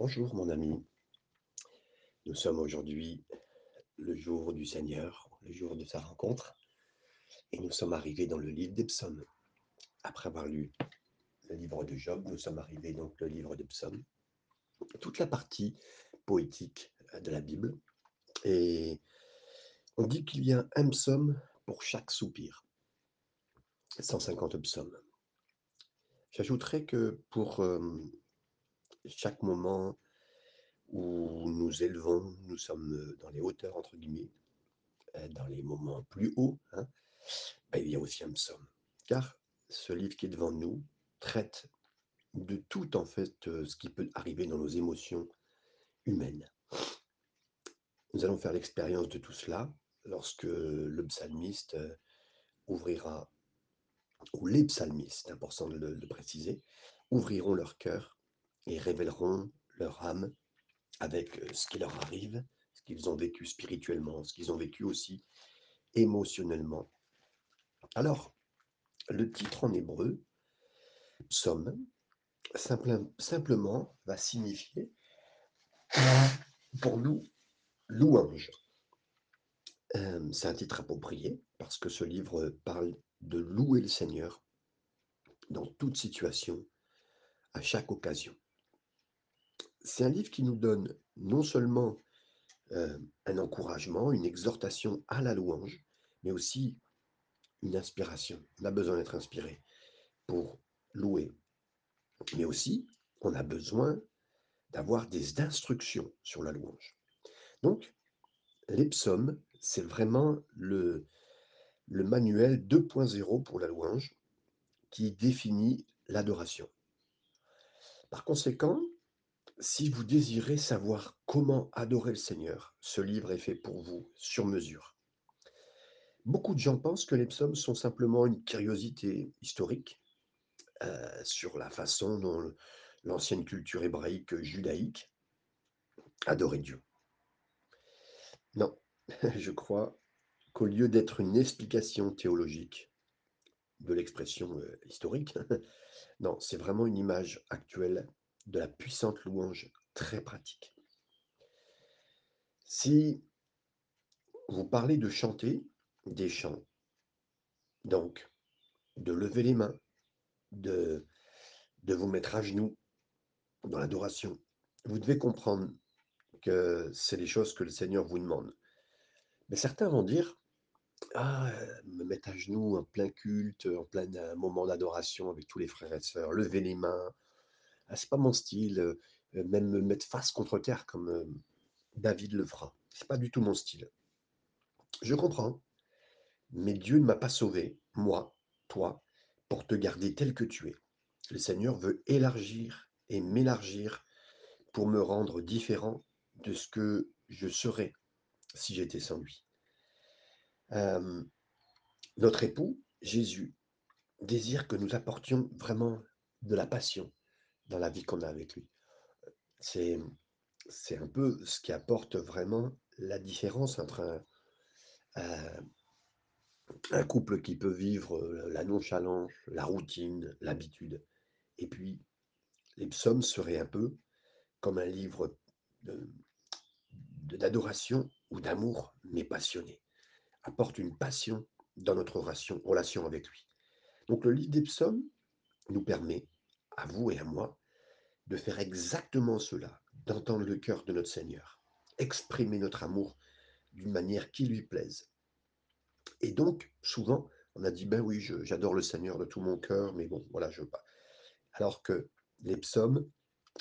[0.00, 0.82] Bonjour mon ami,
[2.24, 3.22] nous sommes aujourd'hui
[3.98, 6.56] le jour du Seigneur, le jour de sa rencontre,
[7.52, 9.22] et nous sommes arrivés dans le livre des psaumes.
[10.02, 10.72] Après avoir lu
[11.50, 14.02] le livre de Job, nous sommes arrivés donc le livre des psaumes,
[15.02, 15.76] toute la partie
[16.24, 17.78] poétique de la Bible,
[18.44, 18.98] et
[19.98, 22.64] on dit qu'il y a un psaume pour chaque soupir,
[23.98, 24.96] 150 psaumes.
[26.30, 28.00] J'ajouterais que pour euh,
[29.06, 29.96] chaque moment
[30.88, 34.32] où nous élevons, nous sommes euh, dans les hauteurs, entre guillemets,
[35.16, 36.86] euh, dans les moments plus hauts, hein,
[37.70, 38.66] ben, il y a aussi un psaume.
[39.06, 40.84] Car ce livre qui est devant nous
[41.20, 41.66] traite
[42.34, 45.28] de tout, en fait, euh, ce qui peut arriver dans nos émotions
[46.06, 46.48] humaines.
[48.12, 49.72] Nous allons faire l'expérience de tout cela
[50.04, 51.76] lorsque le psalmiste
[52.66, 53.30] ouvrira,
[54.34, 56.62] ou les psalmistes, c'est important de le, préciser,
[57.10, 58.19] ouvriront leur cœur
[58.70, 60.32] et révéleront leur âme
[61.00, 65.24] avec ce qui leur arrive, ce qu'ils ont vécu spirituellement, ce qu'ils ont vécu aussi
[65.94, 66.88] émotionnellement.
[67.96, 68.32] Alors,
[69.08, 70.22] le titre en hébreu,
[71.28, 71.84] psaume,
[72.54, 74.92] simplement va signifier
[76.80, 77.24] pour nous
[77.88, 78.50] louange.
[80.32, 84.40] C'est un titre approprié parce que ce livre parle de louer le Seigneur
[85.48, 86.64] dans toute situation,
[87.54, 88.39] à chaque occasion
[89.82, 91.96] c'est un livre qui nous donne non seulement
[92.72, 95.84] euh, un encouragement, une exhortation à la louange,
[96.22, 96.76] mais aussi
[97.62, 98.42] une inspiration.
[98.60, 99.62] On a besoin d'être inspiré
[100.26, 100.58] pour
[100.92, 101.34] louer.
[102.36, 102.86] Mais aussi,
[103.20, 104.00] on a besoin
[104.70, 106.96] d'avoir des instructions sur la louange.
[107.62, 107.94] Donc,
[108.68, 111.06] les psaumes, c'est vraiment le,
[111.88, 114.14] le manuel 2.0 pour la louange
[114.90, 116.68] qui définit l'adoration.
[118.10, 118.80] Par conséquent,
[119.60, 124.46] si vous désirez savoir comment adorer le Seigneur, ce livre est fait pour vous sur
[124.46, 124.96] mesure.
[126.24, 130.00] Beaucoup de gens pensent que les psaumes sont simplement une curiosité historique
[130.82, 132.54] euh, sur la façon dont
[133.04, 135.10] l'ancienne culture hébraïque judaïque
[136.26, 136.82] adorait Dieu.
[138.54, 138.78] Non,
[139.36, 139.98] je crois
[140.52, 142.90] qu'au lieu d'être une explication théologique
[143.80, 145.34] de l'expression euh, historique,
[146.20, 148.06] non, c'est vraiment une image actuelle
[148.46, 150.74] de la puissante louange très pratique.
[152.64, 153.22] Si
[154.48, 155.64] vous parlez de chanter
[156.06, 156.64] des chants,
[157.84, 158.28] donc
[158.96, 159.78] de lever les mains,
[160.52, 161.06] de,
[161.84, 162.76] de vous mettre à genoux
[163.64, 164.40] dans l'adoration,
[164.84, 165.70] vous devez comprendre
[166.42, 168.54] que c'est les choses que le Seigneur vous demande.
[169.48, 170.38] Mais certains vont dire,
[171.14, 171.52] ah,
[171.84, 175.92] me mettre à genoux en plein culte, en plein moment d'adoration avec tous les frères
[175.92, 177.12] et sœurs, lever les mains,
[177.90, 178.96] ah, c'est pas mon style,
[179.32, 181.40] même me mettre face contre terre comme
[181.96, 182.74] David le fera.
[182.88, 183.90] C'est pas du tout mon style.
[185.02, 185.60] Je comprends,
[186.50, 188.36] mais Dieu ne m'a pas sauvé, moi,
[188.68, 189.04] toi,
[189.48, 190.74] pour te garder tel que tu es.
[191.30, 194.04] Le Seigneur veut élargir et m'élargir
[194.72, 196.04] pour me rendre différent
[196.36, 197.92] de ce que je serais
[198.54, 199.44] si j'étais sans lui.
[202.16, 203.54] notre époux, Jésus,
[204.20, 206.02] désire que nous apportions vraiment
[206.42, 207.12] de la passion,
[207.70, 208.68] dans la vie qu'on a avec lui.
[209.60, 209.98] C'est,
[210.68, 214.24] c'est un peu ce qui apporte vraiment la différence entre
[215.14, 215.64] un,
[217.04, 221.02] couple qui peut vivre la nonchalance, la routine, l'habitude.
[221.58, 222.00] Et puis,
[222.76, 223.96] les psaumes seraient un peu
[224.60, 225.36] comme un livre
[225.82, 226.10] de,
[226.92, 229.80] d'adoration ou d'amour, mais passionné.
[230.42, 233.46] Apporte une passion dans notre relation, relation avec lui.
[234.08, 235.02] Donc le livre des psaumes
[235.68, 236.26] nous permet,
[236.76, 237.59] à vous et à moi,
[238.30, 241.60] de faire exactement cela, d'entendre le cœur de notre Seigneur,
[241.98, 243.16] exprimer notre amour
[243.72, 245.10] d'une manière qui lui plaise.
[246.20, 249.94] Et donc, souvent, on a dit, ben oui, j'adore le Seigneur de tout mon cœur,
[249.94, 250.84] mais bon, voilà, je veux pas.
[251.54, 252.08] Alors que
[252.42, 253.04] les psaumes,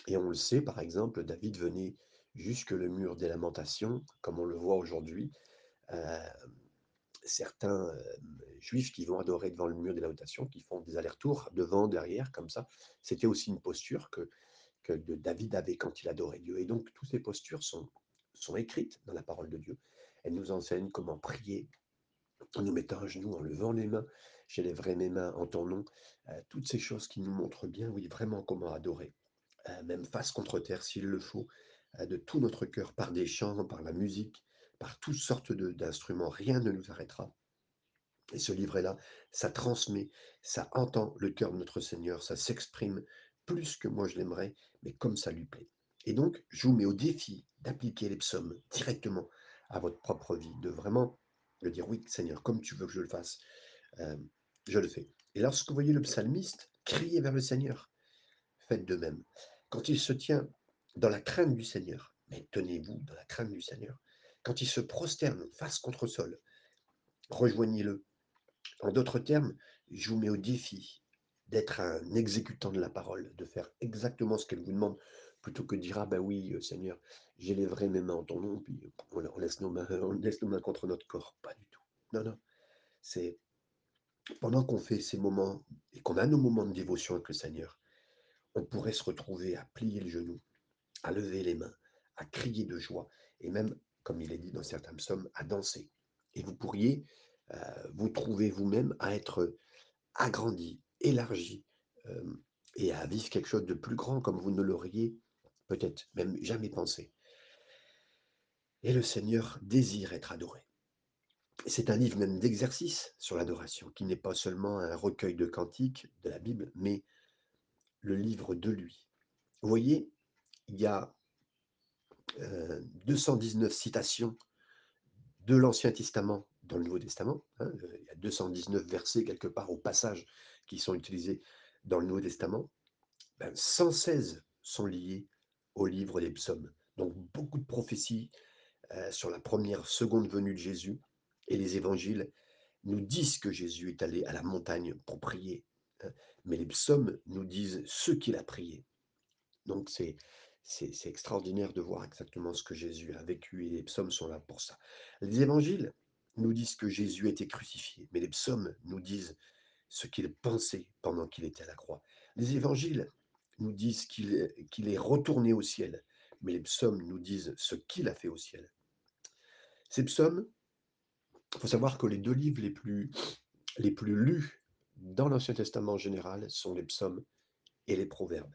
[0.08, 1.96] et on le sait, par exemple, David venait
[2.36, 5.32] jusque le mur des lamentations, comme on le voit aujourd'hui.
[5.92, 6.30] Euh,
[7.24, 8.02] certains euh,
[8.60, 12.32] juifs qui vont adorer devant le mur des lamentations, qui font des allers-retours devant, derrière,
[12.32, 12.68] comme ça.
[13.02, 14.30] C'était aussi une posture que
[14.84, 16.60] que de David avait quand il adorait Dieu.
[16.60, 17.90] Et donc, toutes ces postures sont,
[18.34, 19.78] sont écrites dans la parole de Dieu.
[20.24, 21.70] Elles nous enseignent comment prier
[22.56, 24.06] en nous mettant à genoux, en levant les mains.
[24.48, 25.86] J'élèverai mes mains en ton nom.
[26.30, 29.14] Euh, toutes ces choses qui nous montrent bien, oui, vraiment comment adorer.
[29.70, 31.48] Euh, même face contre terre, s'il le faut,
[32.00, 34.44] euh, de tout notre cœur, par des chants, par la musique,
[34.80, 36.30] par toutes sortes d'instruments.
[36.30, 37.34] Rien ne nous arrêtera.
[38.34, 38.98] Et ce livret-là,
[39.32, 40.10] ça transmet,
[40.42, 43.04] ça entend le cœur de notre Seigneur, ça s'exprime
[43.50, 44.54] plus que moi je l'aimerais,
[44.84, 45.68] mais comme ça lui plaît.
[46.06, 49.28] Et donc, je vous mets au défi d'appliquer les psaumes directement
[49.70, 51.20] à votre propre vie, de vraiment
[51.62, 53.40] de dire oui, Seigneur, comme tu veux que je le fasse,
[54.00, 54.18] euh,
[54.68, 55.10] je le fais.
[55.34, 57.92] Et lorsque vous voyez le psalmiste crier vers le Seigneur,
[58.68, 59.24] faites de même.
[59.70, 60.48] Quand il se tient
[60.96, 64.00] dans la crainte du Seigneur, mais tenez-vous dans la crainte du Seigneur.
[64.44, 66.40] Quand il se prosterne face contre sol,
[67.30, 68.06] rejoignez-le.
[68.82, 69.58] En d'autres termes,
[69.90, 71.02] je vous mets au défi
[71.50, 74.98] d'être un exécutant de la parole, de faire exactement ce qu'elle vous demande,
[75.42, 76.98] plutôt que de dire Ah ben oui, euh, Seigneur,
[77.38, 81.36] j'élèverai mes mains en ton nom, puis on, laisse nos mains, contre notre corps.
[81.42, 81.82] Pas du tout.
[82.14, 82.38] Non, non.
[83.02, 83.40] C'est
[84.42, 85.64] pendant qu'on fait ces moments
[85.94, 87.80] et qu'on a nos moments de dévotion avec le Seigneur,
[88.54, 90.40] on pourrait se retrouver à plier le genou,
[91.04, 91.74] à lever les mains,
[92.18, 93.10] à crier de joie,
[93.40, 95.90] et même, comme il est dit dans certains psaumes, à danser.
[96.36, 97.06] Et vous pourriez
[97.54, 99.56] euh, vous trouver vous-même à être
[100.14, 101.64] agrandi, élargi,
[102.76, 105.18] et à vivre quelque chose de plus grand comme vous ne l'auriez
[105.68, 107.12] peut-être même jamais pensé.
[108.84, 110.62] Et le Seigneur désire être adoré.
[111.66, 116.08] C'est un livre même d'exercice sur l'adoration, qui n'est pas seulement un recueil de cantiques
[116.24, 117.04] de la Bible, mais
[118.02, 119.06] le livre de lui.
[119.62, 120.10] Vous voyez,
[120.68, 121.14] il y a
[122.38, 124.38] 219 citations
[125.42, 127.44] de l'Ancien Testament dans le Nouveau Testament.
[127.60, 130.26] Hein, il y a 219 versets quelque part au passage
[130.68, 131.42] qui sont utilisés
[131.84, 132.70] dans le Nouveau Testament.
[133.54, 135.28] 116 ben, sont liés
[135.76, 136.72] au livre des psaumes.
[136.96, 138.32] Donc beaucoup de prophéties
[139.12, 141.00] sur la première, seconde venue de Jésus.
[141.48, 142.32] Et les évangiles
[142.84, 145.66] nous disent que Jésus est allé à la montagne pour prier.
[146.04, 146.12] Hein,
[146.46, 148.86] mais les psaumes nous disent ce qu'il a prié.
[149.66, 150.18] Donc c'est
[151.06, 154.62] extraordinaire de voir exactement ce que Jésus a vécu et les psaumes sont là pour
[154.62, 154.78] ça.
[155.22, 155.94] Les évangiles
[156.40, 159.38] nous disent que Jésus a été crucifié, mais les psaumes nous disent
[159.88, 162.02] ce qu'il pensait pendant qu'il était à la croix.
[162.36, 163.12] Les évangiles
[163.60, 166.04] nous disent qu'il est retourné au ciel,
[166.42, 168.72] mais les psaumes nous disent ce qu'il a fait au ciel.
[169.90, 170.48] Ces psaumes,
[171.56, 173.12] il faut savoir que les deux livres les plus,
[173.78, 174.64] les plus lus
[174.96, 177.24] dans l'Ancien Testament en général sont les psaumes
[177.88, 178.54] et les proverbes.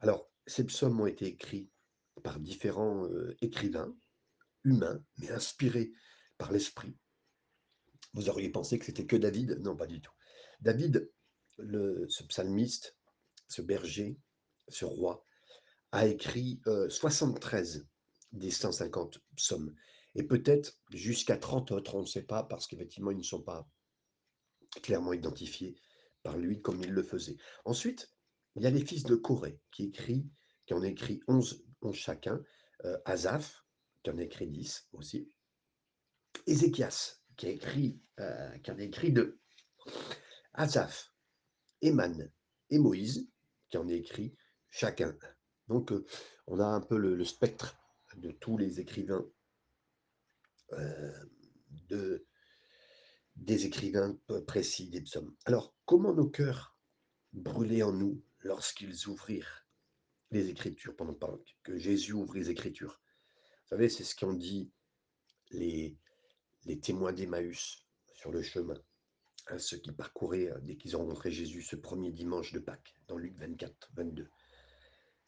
[0.00, 1.68] Alors, ces psaumes ont été écrits
[2.22, 3.94] par différents euh, écrivains
[4.64, 5.92] humains, mais inspirés
[6.36, 6.96] par l'esprit.
[8.18, 9.60] Vous auriez pensé que c'était que David?
[9.60, 10.10] Non, pas du tout.
[10.60, 11.08] David,
[11.56, 12.96] le, ce psalmiste,
[13.46, 14.18] ce berger,
[14.66, 15.24] ce roi,
[15.92, 17.86] a écrit 73 euh,
[18.32, 19.72] des 150 psaumes,
[20.16, 23.70] et peut-être jusqu'à 30 autres, on ne sait pas, parce qu'effectivement, ils ne sont pas
[24.82, 25.76] clairement identifiés
[26.24, 27.36] par lui comme il le faisait.
[27.64, 28.12] Ensuite,
[28.56, 30.28] il y a les fils de Corée qui écrit
[30.66, 32.42] qui en écrit 11, chacun,
[32.84, 33.64] euh, Azaph,
[34.02, 35.30] qui en écrit 10 aussi,
[36.48, 39.40] Ézéchias, qui, a écrit, euh, en a écrit deux,
[40.52, 41.10] Azaph,
[41.80, 42.30] Eman
[42.68, 43.30] et Moïse,
[43.70, 44.36] qui en a écrit
[44.68, 45.16] chacun.
[45.68, 46.04] Donc, euh,
[46.46, 47.78] on a un peu le, spectre
[48.16, 49.26] de tous les écrivains,
[51.88, 52.26] de,
[53.36, 55.34] des écrivains précis des psaumes.
[55.44, 56.76] Alors, comment nos cœurs
[57.32, 59.66] brûlaient en nous lorsqu'ils ouvrirent
[60.30, 61.14] les Écritures, pendant
[61.62, 63.00] que Jésus ouvre les Écritures?
[63.62, 64.70] Vous savez, c'est ce qu'ont dit
[65.50, 65.96] les,
[66.68, 68.80] les témoins d'Emmaüs sur le chemin,
[69.48, 72.94] hein, ceux qui parcouraient euh, dès qu'ils ont rencontré Jésus ce premier dimanche de Pâques,
[73.08, 74.28] dans Luc 24, 22.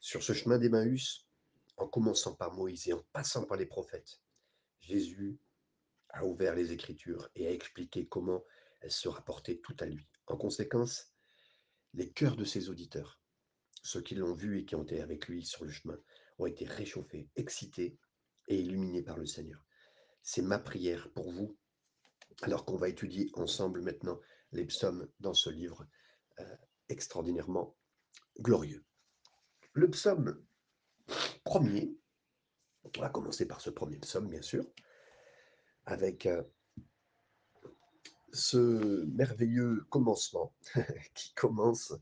[0.00, 1.26] Sur ce chemin d'Emmaüs,
[1.78, 4.20] en commençant par Moïse et en passant par les prophètes,
[4.80, 5.38] Jésus
[6.10, 8.44] a ouvert les Écritures et a expliqué comment
[8.82, 10.06] elles se rapportaient tout à lui.
[10.26, 11.12] En conséquence,
[11.94, 13.20] les cœurs de ses auditeurs
[13.82, 15.98] ceux qui l'ont vu et qui ont été avec lui sur le chemin
[16.38, 17.98] ont été réchauffés, excités
[18.46, 19.64] et illuminés par le Seigneur.
[20.22, 21.56] C'est ma prière pour vous,
[22.42, 24.20] alors qu'on va étudier ensemble maintenant
[24.52, 25.86] les psaumes dans ce livre
[26.40, 26.56] euh,
[26.88, 27.76] extraordinairement
[28.40, 28.84] glorieux.
[29.72, 30.42] Le psaume
[31.44, 31.96] premier,
[32.84, 34.64] on va commencer par ce premier psaume, bien sûr,
[35.86, 36.42] avec euh,
[38.32, 40.54] ce merveilleux commencement
[41.14, 41.92] qui commence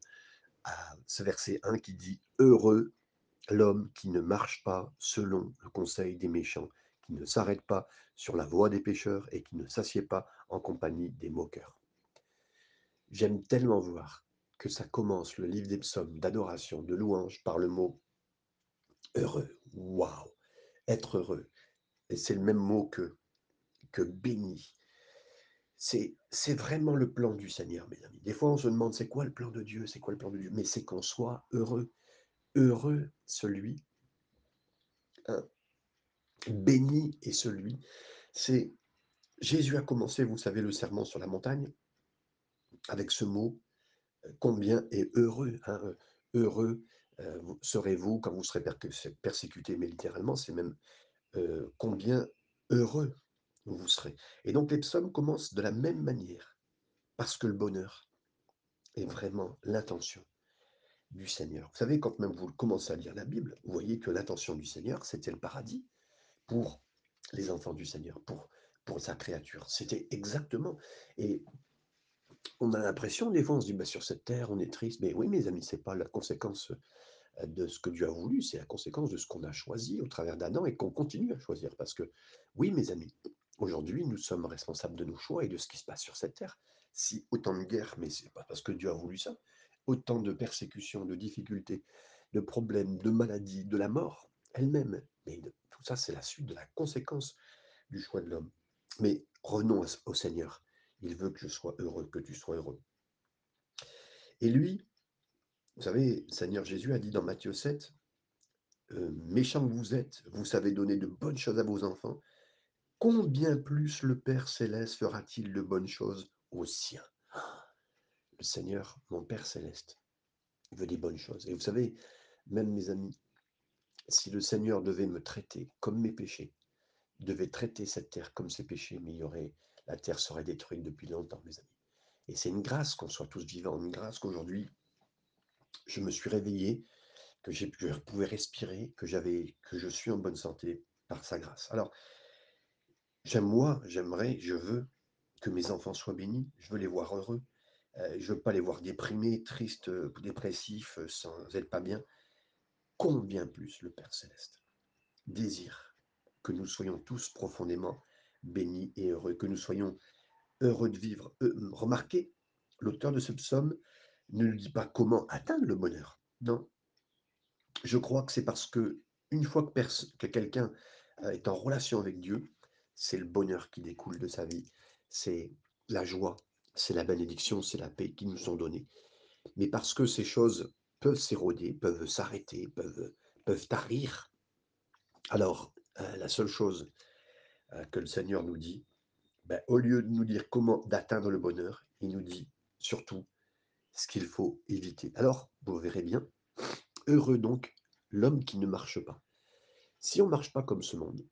[1.07, 2.93] ce verset 1 qui dit Heureux
[3.49, 6.69] l'homme qui ne marche pas selon le conseil des méchants,
[7.09, 10.61] qui ne s'arrête pas sur la voie des pécheurs et qui ne s'assied pas en
[10.61, 11.81] compagnie des moqueurs.
[13.11, 14.27] J'aime tellement voir
[14.59, 17.99] que ça commence le livre des psaumes d'adoration, de louange par le mot
[19.15, 19.59] heureux.
[19.73, 20.31] Waouh
[20.87, 21.50] Être heureux.
[22.11, 23.17] Et c'est le même mot que,
[23.91, 24.75] que béni.
[25.77, 28.21] C'est vraiment le plan du Seigneur, mes amis.
[28.21, 30.31] Des fois, on se demande c'est quoi le plan de Dieu, c'est quoi le plan
[30.31, 31.91] de Dieu, mais c'est qu'on soit heureux.
[32.57, 33.85] Heureux celui,
[36.49, 37.78] béni est celui.
[38.33, 38.73] C'est
[39.40, 41.71] Jésus a commencé, vous savez, le serment sur la montagne
[42.88, 43.59] avec ce mot
[44.40, 45.80] combien est heureux, hein,
[46.35, 46.83] heureux
[47.21, 48.88] heu, vous serez-vous quand vous serez perque
[49.23, 50.76] persécutés, mais littéralement, c'est même,
[51.76, 52.26] combien
[52.71, 53.16] heureux
[53.64, 56.59] vous serez et donc les psaumes commencent de la même manière,
[57.16, 58.09] parce que le bonheur
[58.95, 60.25] est vraiment l'intention
[61.11, 61.68] du Seigneur.
[61.71, 64.64] Vous savez, quand même vous commencez à lire la Bible, vous voyez que l'intention du
[64.64, 65.85] Seigneur, c'était le paradis
[66.49, 66.83] pour
[67.33, 68.21] les enfants du Seigneur,
[68.85, 69.71] pour sa créature.
[69.71, 70.76] C'était exactement
[71.17, 71.45] et
[72.61, 75.00] on a l'impression, des fois, on se dit: «Bah, sur cette terre, on est triste»,
[75.00, 78.43] mais oui, mes amis, c'est pas la conséquence, heu, de ce que Dieu a voulu,
[78.43, 81.38] c'est la conséquence de ce qu'on a choisi au travers d'Adam et qu'on continue à
[81.38, 81.71] choisir.
[81.76, 82.11] Parce que
[82.57, 83.14] oui, mes amis,
[83.59, 86.35] aujourd'hui, nous sommes responsables de nos choix et de ce qui se passe sur cette
[86.35, 86.59] terre.
[86.93, 89.37] Si autant de guerres, mais c'est pas parce que Dieu a voulu ça,
[89.87, 91.85] autant de persécutions, de difficultés,
[92.33, 95.02] de problèmes, de maladies, de la mort elle-même,
[95.37, 97.37] tout ça, c'est la suite de la conséquence
[97.91, 98.51] du choix de l'homme.
[99.01, 100.63] Mais revenons à ce au Seigneur.
[101.01, 102.81] Il veut que je sois heureux, que tu sois heureux
[104.41, 104.85] et lui,
[105.77, 107.93] vous savez, Seigneur Jésus a dit dans Matthieu 7,
[108.93, 112.21] heu: «Méchants que vous êtes, vous savez donner de bonnes choses à vos enfants,
[112.99, 117.05] combien plus le Père céleste fera-t-il de bonnes choses aux siens?»
[118.39, 119.99] Le Seigneur, mon Père céleste,
[120.71, 121.97] veut des bonnes choses et vous savez,
[122.47, 123.19] même mes amis,
[124.09, 126.53] si le Seigneur devait me traiter comme mes péchés,
[127.21, 129.15] devait traiter cette terre comme ses péchés, mais
[129.87, 131.69] la terre serait détruite depuis longtemps, mes amis
[132.29, 134.69] et c'est une grâce qu'on soit tous vivants, une grâce qu'aujourd'hui
[135.87, 136.85] je me suis réveillé,
[137.43, 137.67] que je
[138.07, 141.69] pouvais respirer, que je suis en bonne santé par sa grâce.
[141.71, 141.91] Alors,
[143.25, 144.87] j'aime moi, j'aimerais, je veux
[145.41, 147.41] que mes enfants soient bénis, je veux les voir heureux,
[147.99, 152.03] heu, je veux pas les voir déprimés, tristes, dépressifs, sans être pas bien.
[152.99, 154.62] Combien plus le Père céleste
[155.26, 155.97] désire
[156.43, 158.05] que nous soyons tous profondément
[158.43, 159.99] bénis et heureux, que nous soyons
[160.61, 161.35] heureux de vivre.
[161.43, 162.33] Heu, remarquez,
[162.81, 163.76] l'auteur de ce psaume
[164.31, 166.21] ne nous dit pas comment atteindre le bonheur.
[166.40, 166.69] Non,
[167.85, 169.00] Je crois que c'est parce que
[169.31, 170.73] une fois que quelqu'un,
[171.23, 172.50] heu, est en relation avec Dieu,
[172.95, 174.71] c'est le bonheur qui découle de sa vie.
[175.09, 175.52] C'est
[175.88, 176.37] la joie,
[176.75, 178.87] c'est la bénédiction, c'est la paix qui nous sont données.
[179.57, 183.12] Mais parce que ces choses peuvent s'éroder, peuvent s'arrêter, peuvent
[183.45, 184.31] peuvent tarir,
[185.31, 186.90] alors, heu, la seule chose,
[187.73, 188.85] heu, que le Seigneur nous dit,
[189.45, 193.26] bah, au lieu de nous dire comment d'atteindre le bonheur, il nous dit surtout
[193.93, 195.12] ce qu'il faut éviter.
[195.17, 196.26] Alors, vous verrez bien,
[197.07, 197.75] heureux donc
[198.11, 199.21] l'homme qui ne marche pas.
[200.00, 201.26] Si on marche pas comme ce monde,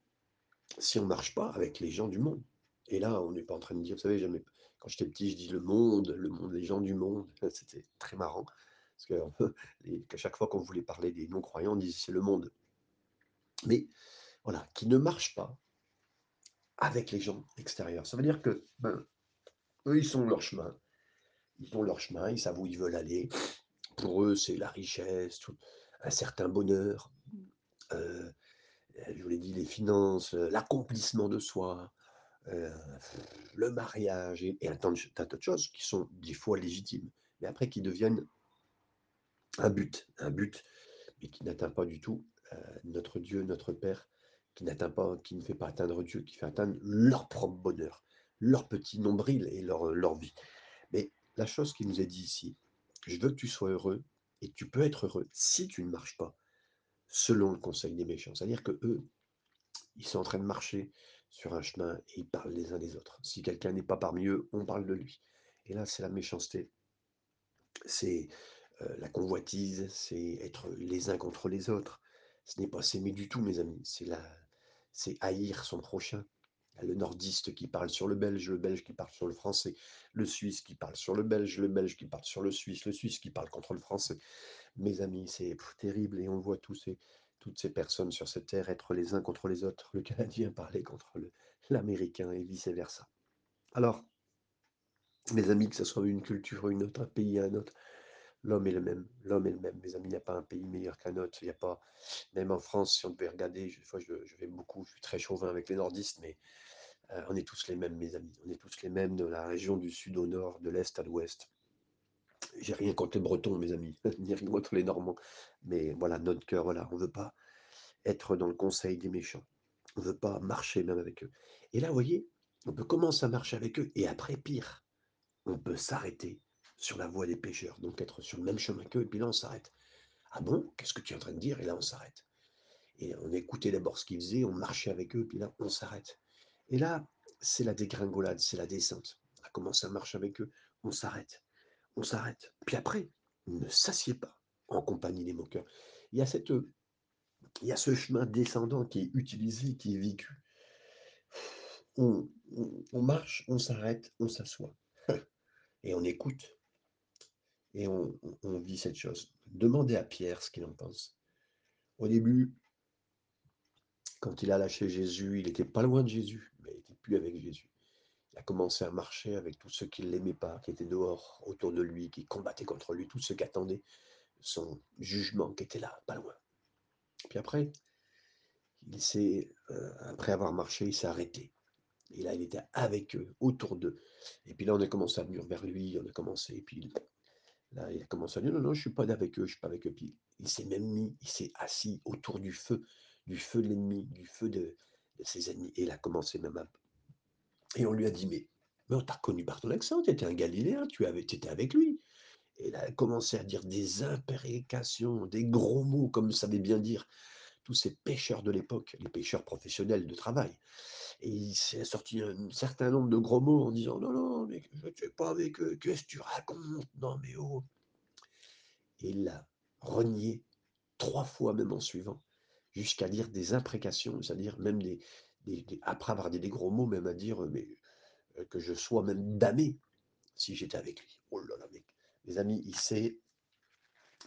[0.79, 2.43] si on marche pas avec les gens du monde,
[2.89, 4.45] et là, on n'est pas en train de dire, vous savez, jamais,
[4.79, 8.17] quand j'étais petit, je dis le monde, le monde, les gens du monde, c'était très
[8.17, 8.45] marrant,
[8.97, 9.53] parce
[10.09, 12.53] que chaque fois qu'on voulait parler des non-croyants, on disait c'est le monde.
[13.67, 13.89] Mais
[14.45, 15.57] voilà, qui ne marche pas
[16.79, 18.07] avec les gens extérieurs.
[18.07, 19.05] Ça veut dire que, ben,
[19.87, 20.77] eux, ils sont leur chemin,
[21.59, 23.29] ils ont leur chemin, ils savent où ils veulent aller.
[23.97, 25.41] Pour eux, c'est la richesse,
[26.03, 27.11] un certain bonheur,
[27.93, 28.31] euh,
[29.09, 31.91] je vous l'ai dit, les finances, euh, l'accomplissement de soi,
[32.49, 32.73] heu,
[33.55, 37.11] le mariage et et un tas de choses qui sont des fois légitimes,
[37.41, 38.27] mais après qui deviennent
[39.59, 40.65] un but un but,
[41.21, 44.09] mais qui n'atteint pas du tout, heu, notre Dieu, notre Père,
[44.55, 48.05] qui n'atteint pas qui ne fait pas atteindre Dieu, qui fait atteindre leur propre bonheur,
[48.41, 50.35] leur petit nombril et leur, leur vie.
[50.93, 52.57] Mais la chose qui nous est dit ici:
[53.07, 54.03] «Je veux que tu sois heureux
[54.41, 56.37] et tu peux être heureux si tu ne marches pas
[57.09, 58.35] selon le conseil des méchants».
[58.35, 59.07] C'est-à-dire qu'eux,
[59.97, 60.91] ils sont en train de marcher
[61.29, 63.19] sur un chemin et ils parlent les uns des autres.
[63.23, 65.23] Si quelqu'un n'est pas parmi eux, on parle de lui.
[65.67, 66.71] Et là, c'est la méchanceté,
[67.85, 68.35] c'est euh,
[68.99, 72.01] la convoitise, c'est être les uns contre les autres.
[72.45, 73.81] Ce n'est pas s'aimer du tout, mes amis.
[73.85, 74.21] C'est la,
[74.93, 76.25] c'est haïr son prochain.
[76.83, 79.75] Le nordiste qui parle sur le belge, le belge qui parle sur le français,
[80.13, 82.93] le suisse qui parle sur le belge, le belge qui parle sur le suisse, le
[82.93, 84.19] suisse qui parle contre le français.
[84.77, 86.99] Mes amis, c'est terrible et on voit tous ces,
[87.39, 90.83] toutes ces personnes sur cette terre être les uns contre les autres, le Canadien parler
[90.83, 91.19] contre
[91.71, 93.09] l'Américain et vice-versa.
[93.73, 94.05] Alors,
[95.33, 97.73] mes amis, que ce soit une culture une autre, un pays un autre,
[98.47, 99.07] l'homme est le même.
[99.25, 99.79] L'homme est le même.
[99.83, 101.39] Mes amis, il n'y a pas un pays meilleur qu'un autre.
[101.43, 101.81] Il a pas,
[102.35, 105.49] même en France, si on devait regarder, je- je, vais beaucoup, je suis très chauvin
[105.49, 106.39] avec les nordistes, mais
[107.13, 108.39] euh, on est tous les mêmes, mes amis.
[108.47, 111.03] On est tous les mêmes de la région du sud au nord, de l'est à
[111.03, 111.49] l'ouest.
[112.59, 115.17] J'ai rien contre les Bretons, mes amis, ni rien contre les Normands.
[115.65, 117.35] Mais voilà, notre cœur, voilà, on veut pas
[118.05, 119.45] être dans le conseil des méchants.
[119.97, 121.33] On veut pas marcher même avec eux.
[121.73, 122.27] Et là, vous voyez,
[122.67, 124.85] on peut commencer à marcher avec eux, et après, pire,
[125.47, 126.41] on peut s'arrêter
[126.77, 129.27] sur la voie des pécheurs, donc être sur le même chemin qu'eux, et puis là,
[129.27, 129.73] on s'arrête.
[130.33, 130.73] Ah bon?
[130.77, 131.61] Qu'est-ce que tu es en train de dire?
[131.61, 132.25] Et là, on s'arrête.
[132.99, 136.19] Et on écoutait d'abord ce qu'ils faisaient, on marchait avec eux, puis là, on s'arrête.
[136.69, 137.07] Et là,
[137.41, 139.19] c'est la dégringolade, c'est la descente.
[139.41, 140.51] On a commencé à marcher avec eux,
[140.83, 141.43] on s'arrête,
[141.97, 142.53] on s'arrête.
[142.67, 143.09] Puis après,
[143.47, 144.37] ne s'assied pas.
[144.69, 145.65] en compagnie des moqueurs.
[146.13, 146.51] Il y a cette,
[147.63, 150.43] il y a ce chemin descendant qui est utilisé, qui est vécu.
[151.97, 152.29] On
[152.93, 154.75] marche, on s'arrête, on s'assoit
[155.85, 156.56] et on écoute
[157.77, 158.19] et on,
[158.61, 159.35] vit cette chose.
[159.45, 161.15] Demandez à Pierre ce qu'il en pense.
[161.99, 162.55] Au début,
[164.19, 167.17] quand il a lâché Jésus, il était pas loin de Jésus, mais il n'était plus
[167.17, 167.69] avec Jésus.
[168.33, 171.43] Il a commencé à marcher avec tous ceux qui ne l'aimaient pas, qui étaient dehors,
[171.45, 173.83] autour de lui, qui combattaient contre lui, tous ceux qui attendaient
[174.41, 176.35] son jugement, qui était là, pas loin.
[177.29, 177.71] Puis après,
[178.87, 181.53] il s'est, euh, après avoir marché, il s'est arrêté.
[182.11, 184.01] Et là, il était avec eux, autour d'eux.
[184.47, 186.95] Et puis là, on a commencé à venir vers lui, on a commencé, et puis
[187.73, 189.61] là, il a commencé à dire, non, non, je suis pas avec eux, je suis
[189.61, 189.93] pas avec eux.
[189.93, 192.83] Puis il s'est même mis, il s'est assis autour du feu,
[193.27, 194.77] du feu de l'ennemi, du feu de,
[195.23, 195.73] ses ennemis.
[195.77, 196.67] Et il a commencé même à...
[197.77, 198.47] Et on lui a dit, mais,
[198.91, 202.01] on t'a reconnu par ton accent, tu étais un Galiléen, tu étais avec lui.
[202.59, 207.07] Et elle a commencé à dire des imprécations, des gros mots, comme savait bien dire
[207.67, 210.57] tous ces pêcheurs de l'époque, les pêcheurs professionnels de travail.
[211.21, 214.63] Et il s'est sorti un certain nombre de gros mots en disant Non, non, mais
[214.63, 216.89] je ne suis pas avec eux, qu'est-ce que tu racontes?
[217.01, 217.65] Non, mais oh
[219.01, 219.45] Et il l'a
[219.81, 220.45] renié
[220.97, 222.23] trois fois, même en suivant,
[222.71, 225.01] jusqu'à dire des imprécations, c'est-à-dire même des,
[225.83, 227.69] après avoir dit des gros mots, même à dire mais,
[228.39, 229.77] euh, que je sois même damné
[230.37, 231.21] si j'étais avec lui.
[231.33, 231.85] Oh là là, mec.
[232.27, 233.19] Mes amis, il s'est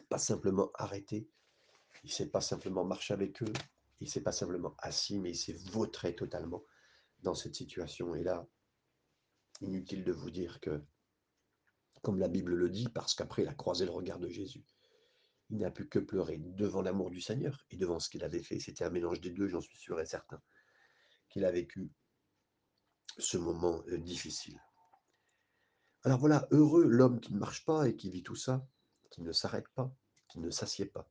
[0.10, 1.30] pas simplement arrêté,
[2.04, 3.54] il s'est pas simplement marché avec eux,
[4.00, 6.64] il s'est pas simplement assis, mais il s'est vautré totalement
[7.22, 8.16] dans cette situation.
[8.16, 8.48] Et là,
[9.62, 10.82] inutile de vous dire que,
[12.02, 14.64] comme la Bible le dit, parce qu'après il a croisé le regard de Jésus,
[15.50, 18.60] il n'a pu que pleurer devant l'amour du Seigneur et devant ce qu'il avait fait.
[18.60, 20.42] C'était un mélange des deux, j'en suis sûr et certain,
[21.30, 21.92] qu'il a vécu
[23.18, 24.62] ce moment euh, difficile.
[26.04, 28.66] Alors voilà, heureux l'homme qui ne marche pas et qui vit tout ça,
[29.12, 29.94] qui ne s'arrête pas,
[30.30, 31.10] qui ne s'assied pas,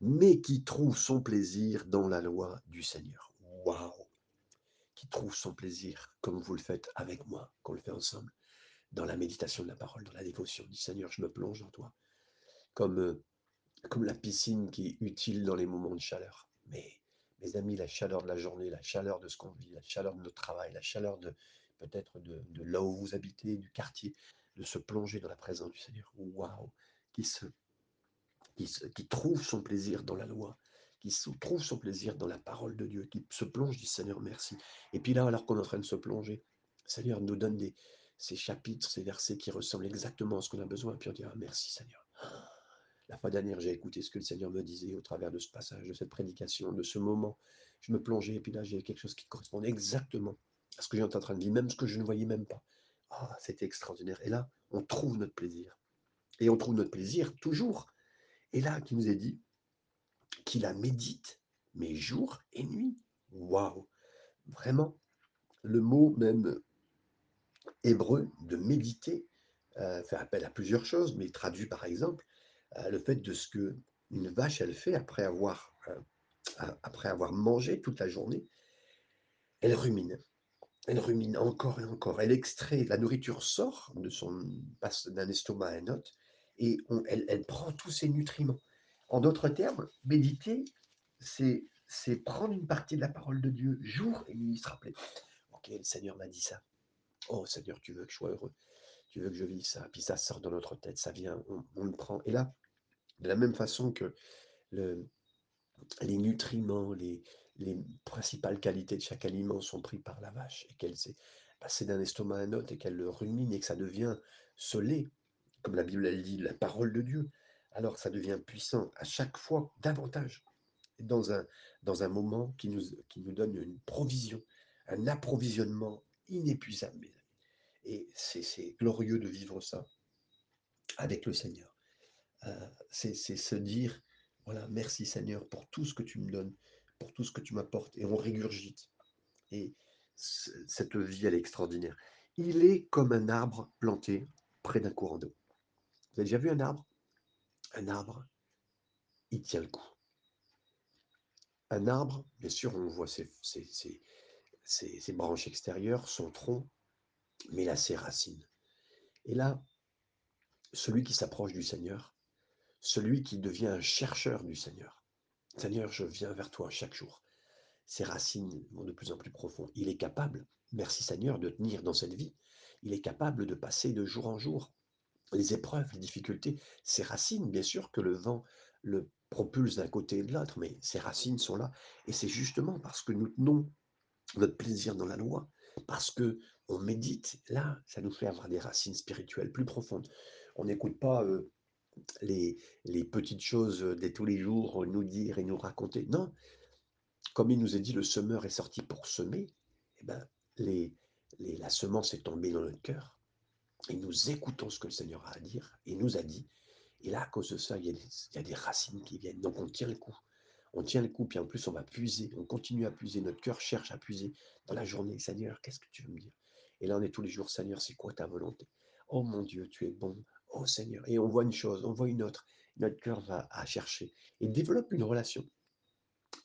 [0.00, 3.32] mais qui trouve son plaisir dans la loi du Seigneur.
[3.64, 4.08] Waouh
[4.94, 8.32] Qui trouve son plaisir, comme vous le faites avec moi, qu'on le fait ensemble,
[8.92, 10.64] dans la méditation de la parole, dans la dévotion.
[10.68, 11.92] Dit Seigneur, je me plonge en toi.
[12.74, 13.24] Comme, euh,
[13.88, 16.48] comme la piscine qui est utile dans les moments de chaleur.
[16.66, 16.92] Mais,
[17.40, 20.14] mes amis, la chaleur de la journée, la chaleur de ce qu'on vit, la chaleur
[20.14, 21.34] de notre travail, la chaleur de
[21.78, 24.14] peut-être de, de là où vous habitez, du quartier,
[24.56, 26.10] de se plonger dans la présence du Seigneur.
[26.16, 26.70] Waouh
[27.14, 27.46] qui, se,
[28.56, 30.56] qui, trouve son plaisir dans la loi,
[31.00, 34.56] qui trouve son plaisir dans la parole de Dieu, qui se plonge, dit Seigneur, merci.
[34.92, 36.42] Et puis là, alors qu'on est en train de se plonger,
[36.86, 37.58] Seigneur nous donne
[38.16, 40.96] ces chapitres, ces versets qui ressemblent exactement à ce qu'on a besoin.
[40.96, 42.06] Puis on dira merci Seigneur.
[43.08, 45.50] La fois dernière, j'ai écouté ce que le Seigneur me disait au travers de ce
[45.50, 47.38] passage, de cette prédication, de ce moment.
[47.80, 50.38] Je me plongeais et puis là, j'ai quelque chose qui correspondait exactement
[50.78, 52.46] à ce que j'étais en train de vivre, même ce que je ne voyais même
[52.46, 52.62] pas.
[53.10, 54.18] Ah, c'était extraordinaire.
[54.22, 55.78] Et là, on trouve notre plaisir.
[56.40, 57.86] Et on trouve notre plaisir toujours.
[58.54, 59.40] Et là, qui nous est dit
[60.44, 61.40] qu'il la médite,
[61.74, 62.96] mais jour et nuit.
[63.32, 63.88] Waouh
[64.46, 64.96] Vraiment,
[65.62, 66.60] le mot même
[67.82, 69.26] hébreu de méditer
[69.78, 72.24] euh, fait appel à plusieurs choses, mais traduit par exemple
[72.76, 73.76] euh, le fait de ce que
[74.10, 76.00] une vache elle fait après avoir, euh,
[76.84, 78.46] après avoir mangé toute la journée,
[79.62, 80.16] elle rumine.
[80.86, 82.20] Elle rumine encore et encore.
[82.20, 84.38] Elle extrait, la nourriture sort de son
[85.06, 86.14] d'un estomac à un autre
[86.58, 88.58] et elle, prend tous ses nutriments.
[89.08, 90.64] En d'autres termes, méditer,
[91.18, 94.94] c'est prendre une partie de la parole de Dieu jour et nuit, se rappeler.
[95.52, 96.60] Ok, le Seigneur m'a dit ça.
[97.28, 98.52] Oh Seigneur, tu veux que je sois heureux.
[99.08, 99.88] Tu veux que je vive ça.
[99.92, 102.20] Puis ça sort dans notre tête, ça vient, on, le prend.
[102.26, 102.52] Et là,
[103.20, 104.14] de la même façon que
[104.70, 105.08] le,
[106.02, 107.22] les nutriments, les,
[107.56, 111.16] les principales qualités de chaque aliment sont pris par la vache et qu'elle s'est
[111.60, 114.16] passée d'un estomac à un autre et qu'elle le rumine et que ça devient
[114.56, 115.10] ce lait,
[115.64, 117.30] comme la Bible elle dit, la parole de Dieu,
[117.72, 120.44] alors ça devient puissant à chaque fois davantage
[121.00, 121.44] dans un,
[121.82, 122.82] dans un moment qui nous,
[123.32, 124.40] donne une provision,
[124.86, 126.98] un approvisionnement inépuisable.
[126.98, 127.14] mes amis.
[127.84, 129.84] Et c'est glorieux de vivre ça
[130.98, 131.74] avec le Seigneur.
[132.46, 134.00] Euh, c'est se dire,
[134.44, 136.54] voilà, merci Seigneur pour tout ce que tu me donnes,
[136.98, 137.96] pour tout ce que tu m'apportes.
[137.96, 138.90] Et on régurgite.
[139.50, 139.74] Et
[140.14, 141.96] ce- cette vie, elle est extraordinaire.
[142.36, 144.28] Il est comme un arbre planté
[144.62, 145.34] près d'un courant d'eau.
[146.14, 146.86] Vous avez déjà vu un arbre?
[147.74, 148.24] Un arbre,
[149.32, 149.82] il tient le coup.
[151.70, 153.32] Un arbre, bien sûr, on voit ses,
[155.12, 156.70] branches extérieures, son tronc,
[157.50, 158.46] mais a ses racines.
[159.24, 159.60] Et là,
[160.72, 162.14] celui qui s'approche du Seigneur,
[162.78, 165.02] celui qui devient un chercheur du Seigneur,
[165.56, 167.24] Seigneur, je viens vers toi chaque jour.
[167.86, 169.68] Ses racines vont de plus en plus profond.
[169.74, 172.36] Il est capable, merci Seigneur, de tenir dans cette vie.
[172.82, 174.72] Il est capable de passer de jour en jour,
[175.32, 178.44] les épreuves, les difficultés, ces racines, bien sûr que le vent
[178.82, 181.70] le propulse d'un côté et de l'autre, mais ces racines sont là.
[182.06, 183.70] Et c'est justement parce que nous tenons
[184.36, 185.48] notre plaisir dans la loi,
[185.86, 190.08] parce que on médite, là, ça nous fait avoir des racines spirituelles plus profondes.
[190.56, 191.24] On n'écoute pas
[192.22, 196.06] les, les petites choses de tous les jours nous dire et nous raconter.
[196.08, 196.32] Non,
[197.34, 199.48] comme il nous est dit, le semeur est sorti pour semer.
[200.00, 200.26] Eh ben,
[201.38, 203.13] la semence est tombée dans notre cœur
[203.88, 206.46] et nous écoutons ce que le Seigneur a à dire et nous a dit.
[207.00, 207.90] Et là, à cause de ça, il y
[208.38, 209.40] a des, racines qui viennent.
[209.40, 210.16] Donc on tient le coup.
[210.72, 213.40] On tient le coup, puis en plus on va puiser, on continue à puiser, notre
[213.40, 214.34] cœur cherche à puiser
[214.66, 215.18] dans la journée.
[215.18, 216.32] Seigneur, qu'est-ce que tu veux me dire?
[216.80, 218.68] Et là on est tous les jours, Seigneur, c'est quoi ta volonté?
[219.08, 220.24] Oh mon Dieu, tu es bon.
[220.48, 221.08] Oh Seigneur.
[221.08, 222.44] Et on voit une chose, on voit une autre.
[222.78, 225.48] Notre cœur va chercher et développe une relation.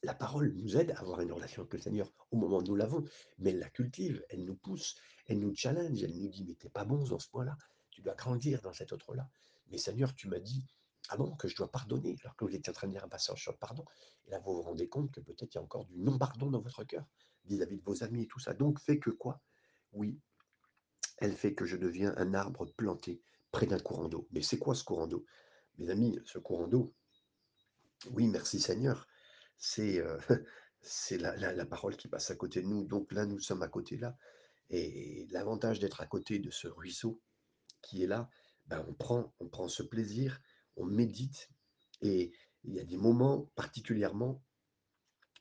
[0.04, 2.75] La parole nous aide à avoir une relation avec le Seigneur au moment où nous
[2.75, 3.04] l'avons,
[3.38, 4.95] mais elle la cultive, elle nous pousse,
[5.28, 7.58] elle nous challenge, elle nous dit, mais t'es pas bon dans ce point-là,
[7.89, 9.30] tu dois grandir dans cet autre-là.
[9.67, 10.65] Mais Seigneur, tu m'as dit,
[11.10, 13.41] ah que je dois pardonner, alors que vous étiez en train de dire un passage
[13.41, 13.84] sur le pardon.
[14.25, 16.62] Et là, vous vous rendez compte que peut-être il y a encore du non-pardon dans
[16.62, 17.06] votre cœur,
[17.45, 18.54] vis-à-vis de vos amis et tout ça.
[18.54, 19.41] Donc, fait que quoi?
[19.91, 20.19] Oui,
[21.17, 23.21] elle fait que je deviens un arbre planté
[23.52, 24.28] près d'un courant d'eau.
[24.32, 25.25] Mais c'est quoi ce courant d'eau?
[25.78, 26.93] Mes amis, ce courant d'eau,
[28.12, 29.08] oui, merci Seigneur.
[29.60, 30.02] C'est
[31.17, 32.86] la, parole qui passe à côté de nous.
[32.86, 34.17] Donc là, nous sommes à côté là.
[34.69, 37.22] Et l'avantage d'être à côté de ce ruisseau
[37.82, 38.30] qui est là,
[38.67, 40.39] ben, on prend, on prend ce plaisir,
[40.76, 41.50] on médite.
[42.02, 42.32] Et
[42.63, 44.43] il y a des moments particulièrement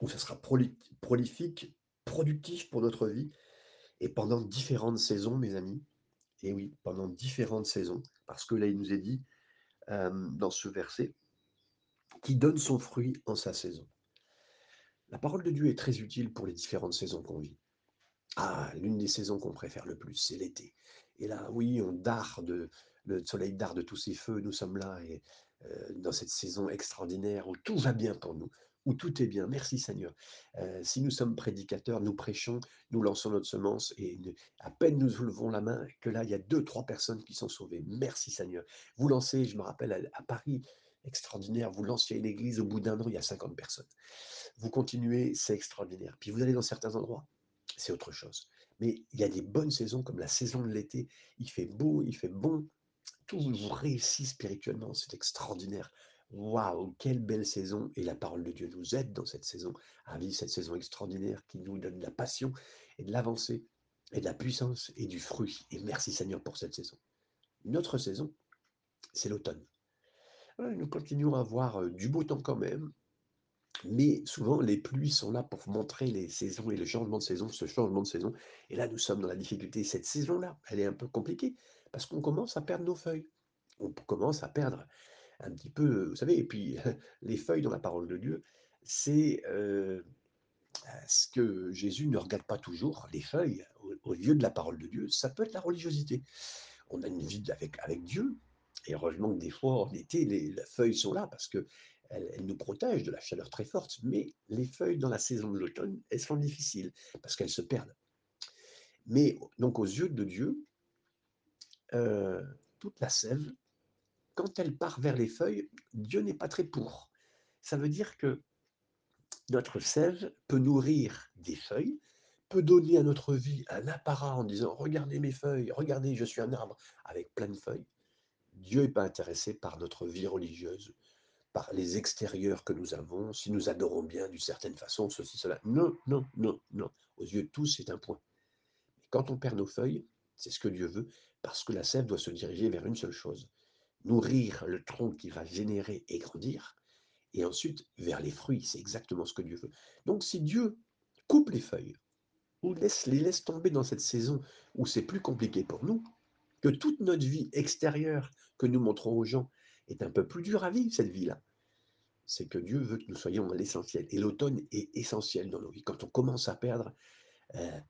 [0.01, 3.31] où ça sera proli- prolifique, productif pour notre vie.
[4.01, 5.85] Et pendant différentes saisons, mes amis,
[6.43, 9.23] et oui, pendant différentes saisons, parce que là, il nous est dit
[9.89, 11.15] dans ce verset,
[12.23, 13.89] qui donne son fruit en sa saison.
[15.11, 17.57] La parole de Dieu est très utile pour les différentes saisons qu'on vit.
[18.37, 20.75] Ah, l'une des saisons qu'on préfère le plus, c'est l'été.
[21.18, 22.71] Et là, oui, on darde, de-
[23.05, 25.23] le soleil darde de tous ses feux, nous sommes là et,
[25.64, 28.51] euh, dans cette saison extraordinaire où tout va bien pour nous,
[28.85, 29.47] où tout est bien.
[29.47, 30.12] Merci Seigneur.
[30.59, 34.21] Euh, si nous sommes prédicateurs, nous prêchons, nous lançons notre semence et
[34.61, 37.33] à peine nous soulevons la main que là, il y a deux, trois personnes qui
[37.35, 37.83] sont sauvées.
[37.87, 38.62] Merci Seigneur.
[38.99, 40.62] Vous lancez, je me rappelle à Paris,
[41.09, 43.87] extraordinaire, vous lanciez une église, au bout d'un an, il y a 50 personnes.
[44.59, 46.16] Vous continuez, c'est extraordinaire.
[46.21, 47.27] Puis vous allez dans certains endroits,
[47.77, 48.49] c'est autre chose.
[48.81, 51.09] Mais il y a des bonnes saisons comme la saison de l'été.
[51.38, 52.66] Il fait beau, il fait bon.
[53.27, 54.94] Tout vous réussit spirituellement.
[54.94, 55.90] C'est extraordinaire.
[56.31, 57.90] Waouh, quelle belle saison.
[57.97, 59.73] Et la parole de Dieu nous aide dans cette saison
[60.07, 62.53] à vivre cette saison extraordinaire qui nous donne de la passion
[62.99, 63.64] et de l'avancée
[64.12, 65.66] et de la puissance et du fruit.
[65.71, 66.97] Et merci Seigneur pour cette saison.
[67.64, 68.33] Une autre saison,
[69.12, 69.64] c'est l'automne.
[70.59, 72.92] Nous continuons à avoir du beau temps quand même,
[73.85, 77.49] mais souvent, les pluies sont là pour montrer les saisons et le changement de saison,
[77.49, 78.33] ce changement de saison.
[78.71, 79.85] Et là, nous sommes dans la difficulté.
[79.85, 81.55] Cette saison-là, elle est un peu compliquée
[81.92, 83.29] parce qu'on commence à perdre nos feuilles.
[83.79, 84.85] On commence à perdre
[85.38, 86.77] un petit peu, vous savez, et puis
[87.23, 88.42] les feuilles dans la parole de Dieu,
[88.83, 89.42] c'est
[91.07, 93.07] ce que Jésus ne regarde pas toujours.
[93.12, 96.25] Les feuilles, au, au lieu de la parole de Dieu, ça peut être la religiosité.
[96.90, 98.37] On a une vie avec, avec Dieu,
[98.88, 101.66] et heureusement que des fois, en été, les, les feuilles sont là parce que
[102.11, 103.98] elles, elles nous protègent de la chaleur très forte.
[104.03, 107.94] Mais les feuilles dans la saison de l'automne, elles sont difficiles parce qu'elles se perdent.
[109.07, 110.66] Mais donc aux yeux de Dieu,
[111.94, 112.42] euh,
[112.79, 113.53] toute la sève,
[114.35, 117.11] quand elle part vers les feuilles, Dieu n'est pas très pour.
[117.61, 118.42] Ça veut dire que
[119.51, 122.01] notre sève peut nourrir des feuilles,
[122.48, 126.40] peut donner à notre vie un apparat en disant regardez mes feuilles, regardez, je suis
[126.40, 127.87] un arbre avec plein de feuilles.
[128.59, 130.94] Dieu n'est pas intéressé par notre vie religieuse,
[131.53, 135.61] par les extérieurs que nous avons, si nous adorons bien d'une certaine façon, ceci, cela.
[135.64, 136.90] Non, non, non, non.
[137.16, 138.21] Aux yeux de tous, c'est un point.
[138.97, 141.09] Mais quand on perd nos feuilles, c'est ce que Dieu veut,
[141.42, 143.49] parce que la sève doit se diriger vers une seule chose.
[144.05, 146.77] Nourrir le tronc qui va générer et grandir,
[147.35, 148.64] et ensuite vers les fruits.
[148.64, 149.71] C'est exactement ce que Dieu veut.
[150.05, 150.79] Donc si Dieu
[151.27, 151.97] coupe les feuilles,
[152.62, 154.40] ou laisse, les laisse tomber dans cette saison
[154.75, 156.03] où c'est plus compliqué pour nous,
[156.61, 159.51] que toute notre vie extérieure que nous montrons aux gens
[159.87, 161.42] est un peu plus dure à vivre, cette vie-là.
[162.27, 164.07] C'est que Dieu veut que nous soyons dans l'essentiel.
[164.11, 165.83] Et l'automne est essentiel dans nos vies.
[165.83, 166.94] Quand on commence à perdre
[167.55, 167.81] euh,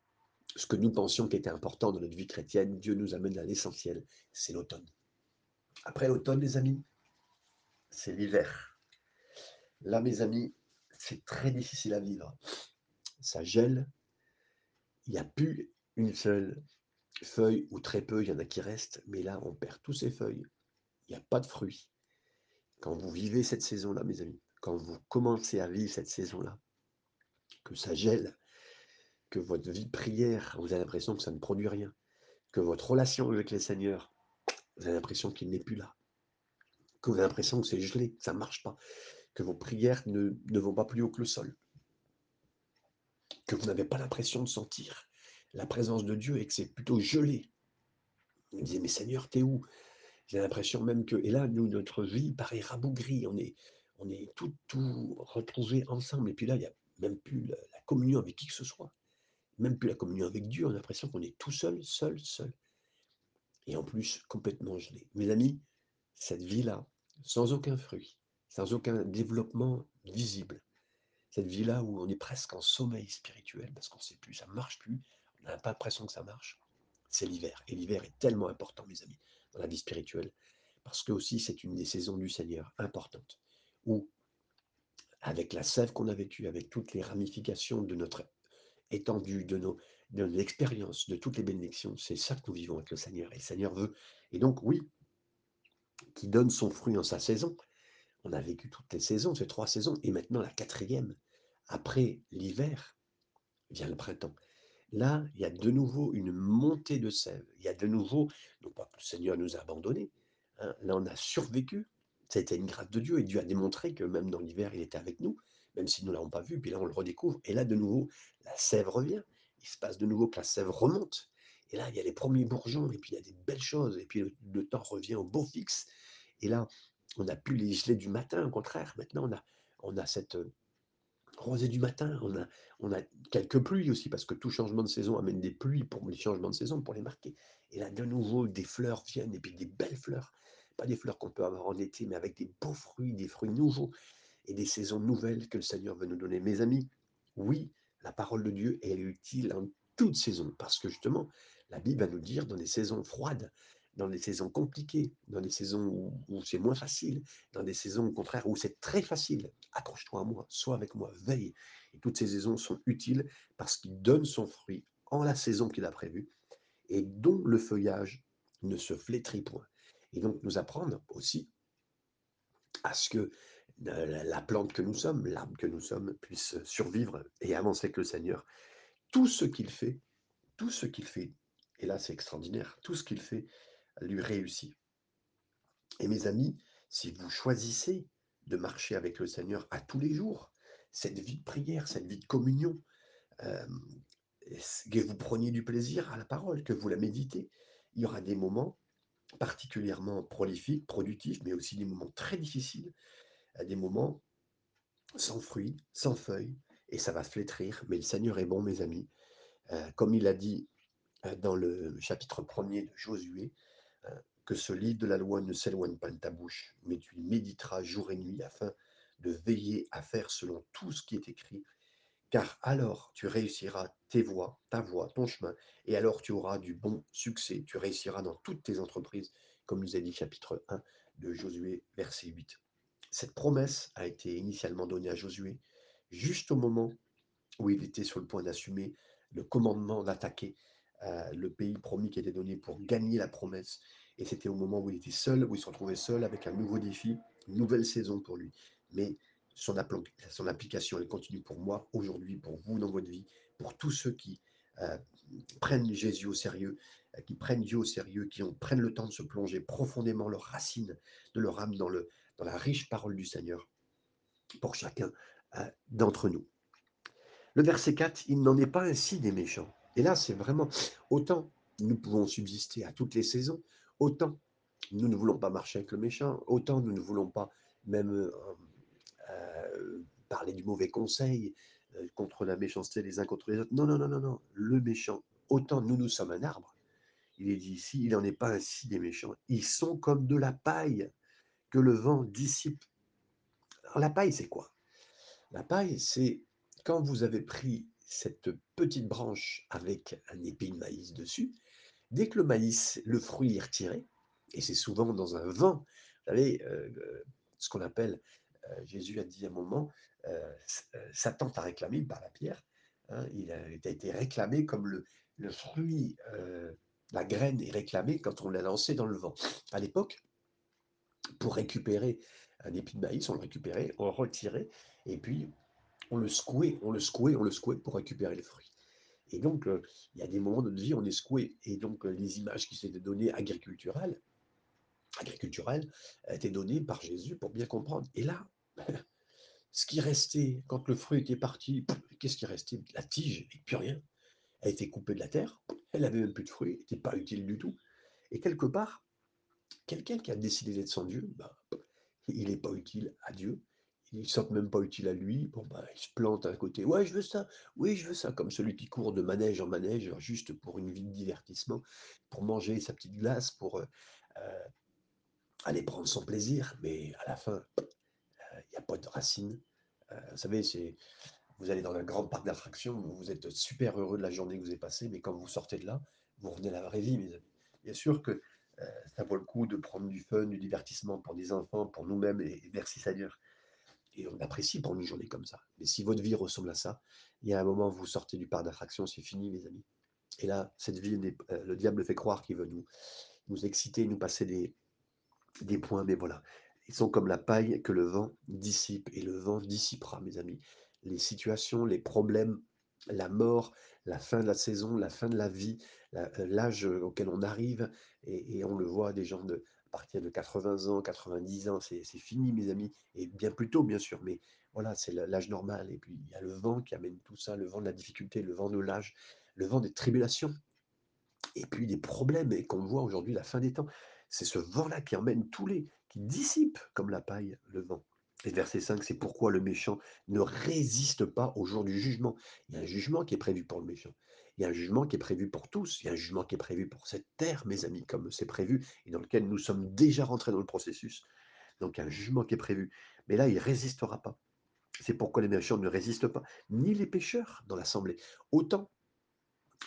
[0.55, 3.43] ce que nous pensions qui était important dans notre vie chrétienne, Dieu nous amène à
[3.43, 4.05] l'essentiel.
[4.33, 4.87] C'est l'automne.
[5.85, 6.85] Après l'automne, les amis,
[7.91, 8.79] c'est l'hiver.
[9.81, 10.55] Là, mes amis,
[10.99, 12.37] c'est très difficile à vivre.
[13.21, 13.89] Ça gèle.
[15.07, 16.63] Il n'y a plus une seule
[17.25, 19.03] feuille, ou très peu, il y en a qui restent.
[19.07, 20.47] Mais là, on perd tous ces feuilles.
[21.09, 21.89] Il n'y a pas de fruits.
[22.81, 26.59] Quand vous vivez cette saison-là, mes amis, quand vous commencez à vivre cette saison-là,
[27.65, 28.39] que ça gèle,
[29.31, 31.93] que votre vie de prière, vous avez l'impression que ça ne produit rien,
[32.53, 34.13] que votre relation avec le Seigneur,
[34.77, 35.95] vous avez l'impression qu'il n'est plus là,
[37.03, 38.77] que vous avez l'impression que c'est gelé, que ça ne marche pas,
[39.35, 41.57] que vos prières ne, ne vont pas plus haut que le sol,
[43.47, 45.09] que vous n'avez pas l'impression de sentir
[45.53, 47.51] la présence de Dieu et que c'est plutôt gelé.
[48.53, 49.65] Vous me disiez, mais Seigneur, t'es où?
[50.29, 53.55] J'ai l'impression même que, et là, nous, notre vie paraît rabougrie, on est,
[53.99, 57.57] on est tout, tout retrouvé ensemble, et puis là, il n'y a même plus la,
[57.57, 58.93] la communion avec qui que ce soit,
[59.59, 62.53] même plus la communion avec Dieu, on a l'impression qu'on est tout seul, seul, seul,
[63.67, 65.09] et en plus complètement gelé.
[65.15, 65.61] Mes amis,
[66.15, 66.87] cette vie-là,
[67.25, 70.63] sans aucun fruit, sans aucun développement visible,
[71.31, 74.47] cette vie-là où on est presque en sommeil spirituel, parce qu'on ne sait plus, ça
[74.47, 75.01] ne marche plus,
[75.41, 76.61] on n'a pas l'impression que ça marche,
[77.11, 77.63] c'est l'hiver.
[77.69, 79.19] Et l'hiver est tellement important, mes amis,
[79.53, 80.33] dans la vie spirituelle,
[80.85, 83.39] parce que aussi c'est une des saisons du Seigneur importantes,
[83.85, 84.09] où
[85.21, 88.29] avec la sève qu'on a vécue, avec toutes les ramifications de notre
[88.91, 89.77] étendue, de nos,
[90.11, 93.31] de de toutes les bénédictions, c'est ça que nous vivons avec le Seigneur.
[93.33, 93.95] Et le Seigneur veut,
[94.33, 94.81] et donc oui,
[96.15, 97.57] qui donne son fruit en sa saison.
[98.25, 101.15] On a vécu toutes les saisons, ces trois saisons, et maintenant la quatrième.
[101.67, 102.97] Après l'hiver,
[103.71, 104.35] vient le printemps.
[104.93, 107.45] Là, il y a de nouveau une montée de sève.
[107.59, 108.29] Il y a de nouveau,
[108.63, 110.11] non pas que le Seigneur nous a abandonnés,
[110.59, 111.89] hein, là on a survécu.
[112.29, 114.99] C'était une grâce de Dieu et Dieu a démontré que même dans l'hiver, il était
[114.99, 115.37] avec nous,
[115.77, 117.41] même si nous ne l'avons pas vu, puis là on le redécouvre.
[117.45, 118.09] Et là, de nouveau,
[118.45, 119.23] la sève revient.
[119.63, 121.31] Il se passe de nouveau que la sève remonte.
[121.71, 123.63] Et là, il y a les premiers bourgeons, et puis il y a des belles
[123.63, 125.87] choses, et puis le, le temps revient au beau fixe.
[126.41, 126.67] Et là,
[127.19, 128.95] on n'a plus les gelées du matin, au contraire.
[128.97, 129.43] Maintenant, on a,
[129.81, 130.37] on a cette
[131.39, 132.19] rosée du matin.
[132.23, 132.47] On a,
[132.81, 136.09] on a quelques pluies aussi, parce que tout changement de saison amène des pluies pour
[136.09, 137.35] les changements de saison, pour les marquer.
[137.71, 140.33] Et là, de nouveau, des fleurs viennent, et puis des belles fleurs.
[140.77, 143.51] Pas des fleurs qu'on peut avoir en été, mais avec des beaux fruits, des fruits
[143.51, 143.91] nouveaux,
[144.47, 146.41] et des saisons nouvelles que le Seigneur veut nous donner.
[146.41, 146.89] Mes amis,
[147.37, 147.73] oui,
[148.03, 151.29] la parole de Dieu, est utile en toute saison, parce que justement,
[151.71, 153.53] la Bible va nous dire dans des saisons froides,
[153.99, 157.21] dans des saisons compliquées, dans des saisons où, où c'est moins facile,
[157.53, 159.51] dans des saisons au contraire où c'est très facile.
[159.73, 161.53] Accroche-toi à moi, sois avec moi, veille.
[161.93, 165.85] Et toutes ces saisons sont utiles parce qu'il donne son fruit en la saison qu'il
[165.85, 166.31] a prévue
[166.89, 168.23] et dont le feuillage
[168.63, 169.67] ne se flétrit point.
[170.13, 171.51] Et donc nous apprendre aussi
[172.85, 173.33] à ce que
[173.89, 177.97] euh, la plante que nous sommes, l'arbre que nous sommes, puisse survivre et avancer avec
[177.97, 178.47] le Seigneur.
[179.11, 180.01] Tout ce qu'il fait,
[180.57, 181.33] tout ce qu'il fait,
[181.81, 183.49] et là c'est extraordinaire, tout ce qu'il fait
[184.01, 184.77] lui réussit.
[186.01, 186.57] Et mes amis,
[186.89, 188.07] si vous choisissez
[188.47, 190.53] de marcher avec le Seigneur à tous les jours,
[190.91, 192.81] cette vie de prière, cette vie de communion,
[193.43, 193.67] euh,
[194.91, 197.51] que vous preniez du plaisir à la parole, que vous la méditez,
[197.95, 198.79] il y aura des moments
[199.39, 202.93] particulièrement prolifiques, productifs, mais aussi des moments très difficiles,
[203.59, 204.23] euh, des moments
[205.17, 206.57] sans fruits, sans feuilles,
[206.89, 207.85] et ça va flétrir.
[207.89, 209.09] Mais le Seigneur est bon, mes amis.
[209.73, 210.69] Euh, comme il a dit
[211.39, 213.53] dans le chapitre premier de Josué,
[214.49, 217.23] que ce livre de la loi ne s'éloigne pas de ta bouche, mais tu y
[217.23, 218.73] méditeras jour et nuit afin
[219.19, 221.63] de veiller à faire selon tout ce qui est écrit,
[222.31, 226.73] car alors tu réussiras tes voies, ta voie, ton chemin, et alors tu auras du
[226.73, 229.35] bon succès, tu réussiras dans toutes tes entreprises,
[229.67, 230.83] comme nous a dit chapitre 1
[231.19, 232.59] de Josué, verset 8.
[233.11, 235.59] Cette promesse a été initialement donnée à Josué
[236.11, 236.91] juste au moment
[237.59, 238.95] où il était sur le point d'assumer
[239.33, 240.57] le commandement d'attaquer
[241.03, 243.79] euh, le pays promis qui était donné pour gagner la promesse.
[244.19, 246.53] Et c'était au moment où il était seul, où il se retrouvait seul avec un
[246.53, 248.53] nouveau défi, une nouvelle saison pour lui.
[248.93, 249.17] Mais
[249.55, 249.75] son,
[250.31, 253.27] son application, elle continue pour moi, aujourd'hui, pour vous dans votre vie,
[253.57, 254.41] pour tous ceux qui
[254.81, 254.99] euh,
[255.61, 256.79] prennent Jésus au sérieux,
[257.17, 260.43] euh, qui prennent Dieu au sérieux, qui prennent le temps de se plonger profondément leurs
[260.43, 260.97] racines
[261.35, 263.69] de leur âme dans, le, dans la riche parole du Seigneur,
[264.61, 265.11] pour chacun
[265.57, 266.47] euh, d'entre nous.
[267.55, 269.75] Le verset 4, il n'en est pas ainsi des méchants.
[269.97, 270.69] Et là, c'est vraiment,
[271.11, 271.51] autant
[271.81, 273.63] nous pouvons subsister à toutes les saisons,
[273.99, 274.39] autant
[274.93, 277.51] nous ne voulons pas marcher avec le méchant, autant nous ne voulons pas
[277.85, 278.33] même euh,
[279.31, 281.55] euh, parler du mauvais conseil
[281.97, 283.73] euh, contre la méchanceté les uns contre les autres.
[283.73, 284.41] Non, non, non, non, non.
[284.55, 286.77] Le méchant, autant nous, nous sommes un arbre.
[287.39, 289.35] Il est dit ici, il n'en est pas ainsi des méchants.
[289.49, 291.11] Ils sont comme de la paille
[291.71, 292.83] que le vent dissipe.
[293.85, 294.71] Alors, la paille, c'est quoi?
[295.53, 296.43] La paille, c'est
[296.85, 301.53] quand vous avez pris cette petite branche avec un épi de maïs dessus,
[302.11, 304.05] dès que le maïs, le fruit est retiré,
[304.53, 305.85] et c'est souvent dans un vent,
[306.27, 307.25] vous savez, euh, euh,
[307.59, 308.21] ce qu'on appelle,
[308.71, 309.91] euh, Jésus a dit à un moment,
[311.15, 312.63] Satan t'a réclamé par la pierre,
[313.09, 316.17] hein, il, a, été réclamé comme le, fruit,
[317.13, 319.35] la graine est réclamée quand on l'a lancé dans le vent.
[319.73, 320.19] À l'époque,
[321.39, 322.19] pour récupérer
[322.65, 324.69] un épi de maïs, on le récupérait, on le retirait,
[325.07, 325.51] et puis
[326.11, 328.71] on le secouait, on le secouait, on le secouait pour récupérer le fruit.
[329.31, 329.83] Et donc, euh,
[330.15, 331.57] il y a des moments de notre vie, on est secoué.
[331.65, 334.21] Et donc, euh, les images qui s'étaient données agriculturales,
[335.19, 335.91] agriculturelle
[336.27, 338.09] a été donnée par Jésus pour bien comprendre.
[338.15, 338.49] Et là,
[339.73, 341.87] ce qui restait, quand le fruit était parti,
[342.19, 344.01] qu'est-ce qui restait La tige et plus rien.
[344.61, 345.61] Elle été coupée de la terre,
[345.93, 347.77] elle avait même plus de fruits, elle n'était pas utile du tout.
[348.31, 349.05] Et quelque part,
[349.87, 351.57] quelqu'un qui a décidé d'être sans Dieu, bah,
[352.27, 353.63] il n'est pas utile à Dieu,
[354.13, 355.49] il ne semble même pas utile à lui.
[355.49, 356.85] Bon, bah, il se plante à côté.
[356.85, 357.47] Ouais, je veux ça.
[357.77, 358.33] Oui, je veux ça.
[358.33, 361.83] Comme celui qui court de manège en manège, juste pour une vie de divertissement,
[362.31, 363.85] pour manger sa petite glace, pour euh,
[364.39, 364.69] euh,
[365.65, 366.75] aller prendre son plaisir.
[366.83, 367.83] Mais à la fin, euh,
[368.57, 369.61] il n'y a pas de racines.
[370.11, 370.97] vous savez, c'est.
[371.59, 374.63] Vous allez dans un grand parc d'attractions, vous êtes super heureux de la journée que
[374.63, 376.01] vous avez passée, mais quand vous sortez de là,
[376.39, 377.53] vous revenez à la vraie vie, mes amis.
[377.83, 378.41] Bien sûr que
[379.17, 382.41] ça vaut le coup de prendre du fun, du divertissement pour des enfants, pour nous-mêmes,
[382.41, 383.37] et merci Seigneur.
[384.19, 385.61] Et on apprécie prendre une journée comme ça.
[385.79, 387.01] Mais si votre vie ressemble à ça,
[387.43, 389.85] il y a un moment où vous sortez du parc d'attraction, c'est fini, mes amis.
[390.41, 391.15] Et là, cette vie,
[391.51, 392.71] euh, le diable fait croire qu'il veut
[393.49, 396.43] nous, exciter, nous passer des, points, mais voilà.
[396.89, 400.59] Ils sont comme la paille que le vent dissipe, et le vent dissipera, mes amis.
[401.05, 402.61] Les situations, les problèmes,
[403.07, 403.73] la mort,
[404.05, 405.79] la fin de la saison, la fin de la vie,
[406.15, 407.91] euh, l'âge auquel on arrive,
[408.25, 412.03] et, on le voit, des gens de, à partir de 80 ans, 90 ans, c'est
[412.19, 414.41] fini, mes amis, et bien plus tôt, bien sûr, mais
[414.75, 415.91] voilà, c'est l'âge normal.
[415.91, 417.93] Et puis, il y a le vent qui amène tout ça, le vent de la
[417.93, 419.15] difficulté, le vent de l'âge,
[419.55, 420.53] le vent des tribulations,
[421.55, 423.87] et puis des problèmes, et qu'on voit aujourd'hui, la fin des temps.
[424.29, 428.05] C'est ce vent-là qui emmène tous les, qui dissipe comme la paille le vent.
[428.45, 429.99] Et verset 5, c'est pourquoi le méchant
[430.29, 432.37] ne résiste pas au jour du jugement.
[432.69, 434.15] Il y a un jugement qui est prévu pour le méchant.
[434.57, 436.03] Il y a un jugement qui est prévu pour tous.
[436.03, 438.47] Il y a un jugement qui est prévu pour cette terre, mes amis, comme c'est
[438.47, 441.23] prévu, et dans lequel nous sommes déjà rentrés dans le processus.
[441.81, 442.91] Donc il y a un jugement qui est prévu.
[443.29, 444.39] Mais là, il ne résistera pas.
[445.01, 448.17] C'est pourquoi les méchants ne résistent pas, ni les pécheurs dans l'assemblée.
[448.51, 448.91] Autant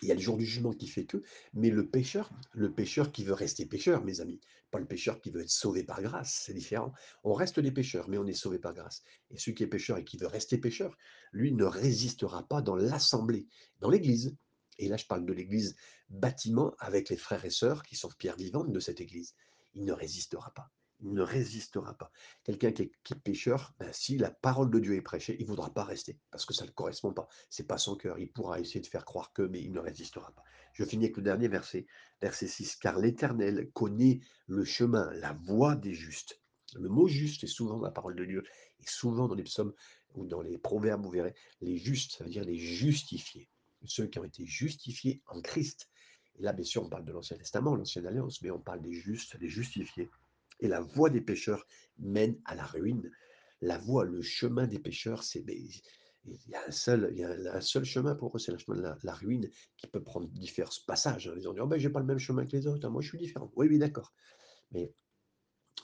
[0.01, 1.21] il y a le jour du jugement qui fait que,
[1.53, 4.39] mais le pécheur, le pécheur qui veut rester pécheur, mes amis,
[4.71, 6.93] pas le pécheur qui veut être sauvé par grâce, c'est différent.
[7.23, 9.03] On reste des pécheurs, mais on est sauvé par grâce.
[9.29, 10.97] Et celui qui est pécheur et qui veut rester pécheur,
[11.33, 13.47] lui ne résistera pas dans l'assemblée,
[13.79, 14.35] dans l'église.
[14.79, 15.75] Et là, je parle de l'église
[16.09, 19.35] bâtiment avec les frères et sœurs qui sont pierres vivantes de cette église.
[19.73, 22.11] Il ne résistera pas il ne résistera pas.
[22.43, 25.73] Quelqu'un qui est, pécheur, ben, si la parole de Dieu est prêchée, il ne voudra
[25.73, 27.27] pas rester, parce que ça ne correspond pas.
[27.49, 28.19] Ce n'est pas son cœur.
[28.19, 30.43] Il pourra essayer de faire croire que, mais il ne résistera pas.
[30.73, 31.87] Je finis avec le dernier verset,
[32.21, 32.77] verset 6.
[32.77, 36.39] Car l'Éternel connaît le chemin, la voie des justes.
[36.75, 38.43] Le mot juste est souvent dans la parole de Dieu,
[38.79, 39.73] et souvent dans les psaumes
[40.13, 43.49] ou dans les proverbes, vous verrez, les justes, ça veut dire les justifiés.
[43.85, 45.89] Ceux qui ont été justifiés en Christ.
[46.37, 48.93] Et là, bien sûr, on parle de l'Ancien Testament, l'Ancienne Alliance, mais on parle des
[48.93, 50.09] justes, des justifiés
[50.61, 51.65] et la voie des pécheurs
[51.97, 53.11] mène à la ruine.
[53.61, 55.43] La voie, le chemin des pécheurs, c'est
[56.25, 56.71] il y a un
[57.61, 61.27] seul, chemin pour eux, c'est le chemin de la, ruine qui peut prendre différents passages.
[61.27, 61.33] Hein.
[61.37, 63.01] Ils ont dit, oh ben, j'ai pas le même chemin que les autres, hein, moi
[63.01, 63.51] je suis différent.
[63.55, 64.13] Oui, oui, d'accord.
[64.71, 64.93] Mais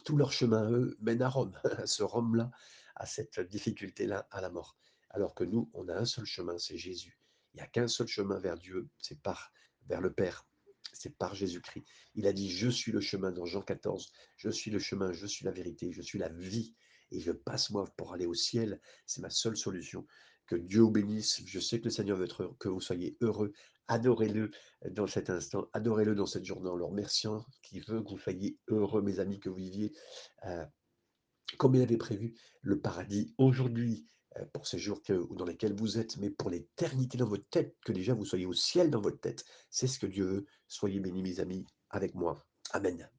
[0.05, 2.51] tout leur chemin, eux, mène à Rome, à ce Rome-là,
[2.95, 4.77] à cette difficulté-là, à la mort.
[5.09, 7.19] Alors que nous, on a un seul chemin, c'est Jésus.
[7.53, 9.51] Il n'y a qu'un seul chemin vers Dieu, c'est par
[9.87, 10.46] vers le Père
[10.93, 11.85] c'est par Jésus-Christ.
[12.15, 15.25] Il a dit, je suis le chemin dans Jean 14, je suis le chemin, je
[15.25, 16.73] suis la vérité, je suis la vie,
[17.11, 20.05] et je passe moi pour aller au ciel, c'est ma seule solution.
[20.45, 23.53] Que Dieu vous bénisse, je sais que le Seigneur veut être, que vous soyez heureux,
[23.87, 24.51] adorez-le
[24.91, 28.57] dans cet instant, adorez-le dans cette journée en le remerciant, qui veut que vous soyez
[28.67, 29.93] heureux, mes amis, que vous viviez
[30.45, 30.65] euh,
[31.57, 33.33] comme il avait prévu le paradis.
[33.37, 34.07] Aujourd'hui
[34.53, 37.91] pour ces jours que, dans lesquels vous êtes, mais pour l'éternité dans votre tête, que
[37.91, 39.45] déjà vous soyez au ciel dans votre tête.
[39.69, 40.45] C'est ce que Dieu veut.
[40.67, 42.45] Soyez bénis, mes amis, avec moi.
[42.71, 43.09] Amen.